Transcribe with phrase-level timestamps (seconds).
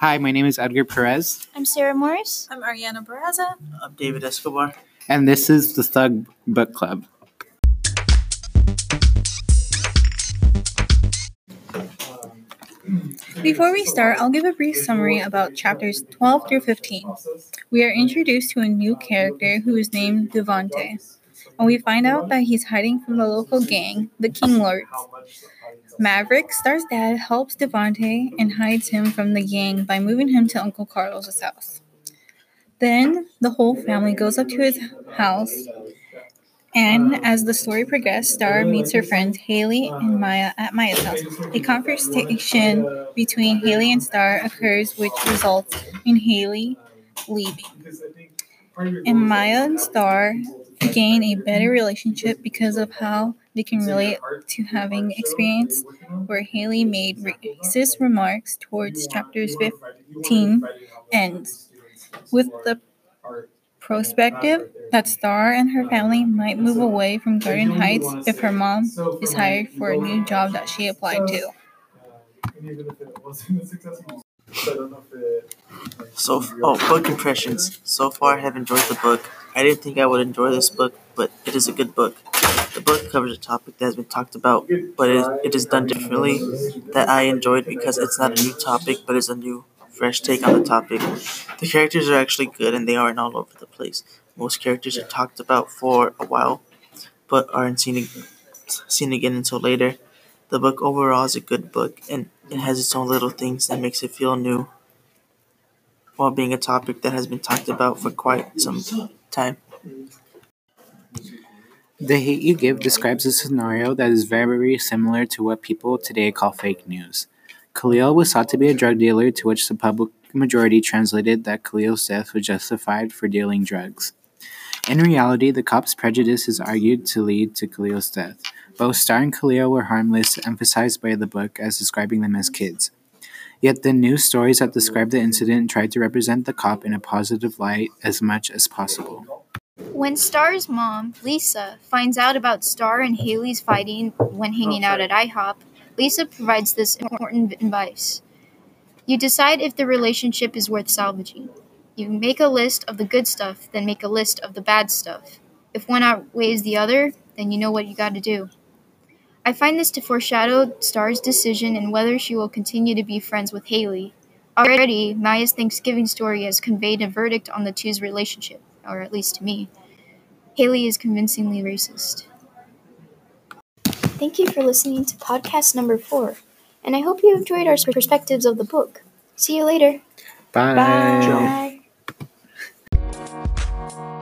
[0.00, 2.48] Hi, my name is Edgar Perez, I'm Sarah Morris.
[2.50, 3.56] I'm Ariana Barraza.
[3.82, 4.72] I'm David Escobar.
[5.10, 7.04] and this is the Thug Book Club.
[13.42, 17.04] Before we start, I'll give a brief summary about chapters 12 through 15.
[17.70, 21.19] We are introduced to a new character who is named DeVante,
[21.58, 24.88] and we find out that he's hiding from the local gang, the King Lords.
[25.98, 30.62] Maverick, Starr's dad, helps DeVante and hides him from the gang by moving him to
[30.62, 31.82] Uncle Carlos's house.
[32.78, 34.78] Then the whole family goes up to his
[35.12, 35.54] house,
[36.74, 41.20] and as the story progresses, Starr meets her friends Hailey and Maya at Maya's house.
[41.52, 46.78] A conversation between Hailey and Starr occurs, which results in Hailey
[47.28, 47.64] leaving.
[48.78, 50.34] And Maya and Starr
[50.88, 54.18] gain a better relationship because of how they can relate
[54.48, 55.84] to having experience
[56.26, 60.62] where Hailey made racist remarks towards chapters 15
[61.12, 61.68] ends
[62.32, 62.80] with the
[63.80, 68.84] perspective that Starr and her family might move away from Garden Heights if her mom
[69.20, 71.50] is hired for a new job that she applied to.
[76.14, 77.80] So, oh, book impressions.
[77.84, 79.28] So far, I have enjoyed the book.
[79.54, 82.16] I didn't think I would enjoy this book, but it is a good book.
[82.74, 85.86] The book covers a topic that has been talked about, but it, it is done
[85.86, 86.38] differently.
[86.92, 90.46] That I enjoyed because it's not a new topic, but it's a new, fresh take
[90.46, 91.00] on the topic.
[91.58, 94.04] The characters are actually good and they aren't all over the place.
[94.36, 96.62] Most characters are talked about for a while,
[97.28, 98.08] but aren't seen,
[98.88, 99.96] seen again until later.
[100.50, 103.78] The book overall is a good book, and it has its own little things that
[103.78, 104.68] makes it feel new,
[106.16, 108.82] while being a topic that has been talked about for quite some
[109.30, 109.58] time.
[112.00, 116.32] The Hate U Give describes a scenario that is very similar to what people today
[116.32, 117.28] call fake news.
[117.74, 121.62] Khalil was thought to be a drug dealer, to which the public majority translated that
[121.62, 124.14] Khalil's death was justified for dealing drugs.
[124.88, 128.42] In reality, the cops' prejudice is argued to lead to Khalil's death.
[128.80, 132.90] Both Starr and Khalil were harmless, emphasized by the book as describing them as kids.
[133.60, 136.98] Yet the news stories that describe the incident tried to represent the cop in a
[136.98, 139.44] positive light as much as possible.
[139.92, 145.10] When Starr's mom, Lisa, finds out about Starr and Hailey's fighting when hanging out at
[145.10, 145.56] IHOP,
[145.98, 148.22] Lisa provides this important advice.
[149.04, 151.50] You decide if the relationship is worth salvaging.
[151.96, 154.90] You make a list of the good stuff, then make a list of the bad
[154.90, 155.38] stuff.
[155.74, 158.48] If one outweighs the other, then you know what you gotta do.
[159.50, 163.52] I find this to foreshadow Starr's decision and whether she will continue to be friends
[163.52, 164.14] with Hailey.
[164.56, 169.34] Already, Maya's Thanksgiving story has conveyed a verdict on the two's relationship, or at least
[169.34, 169.68] to me.
[170.56, 172.26] Hailey is convincingly racist.
[174.20, 176.36] Thank you for listening to podcast number four,
[176.84, 179.02] and I hope you enjoyed our perspectives of the book.
[179.34, 180.00] See you later.
[180.52, 180.76] Bye.
[180.76, 181.80] Bye.
[183.02, 184.20] Bye.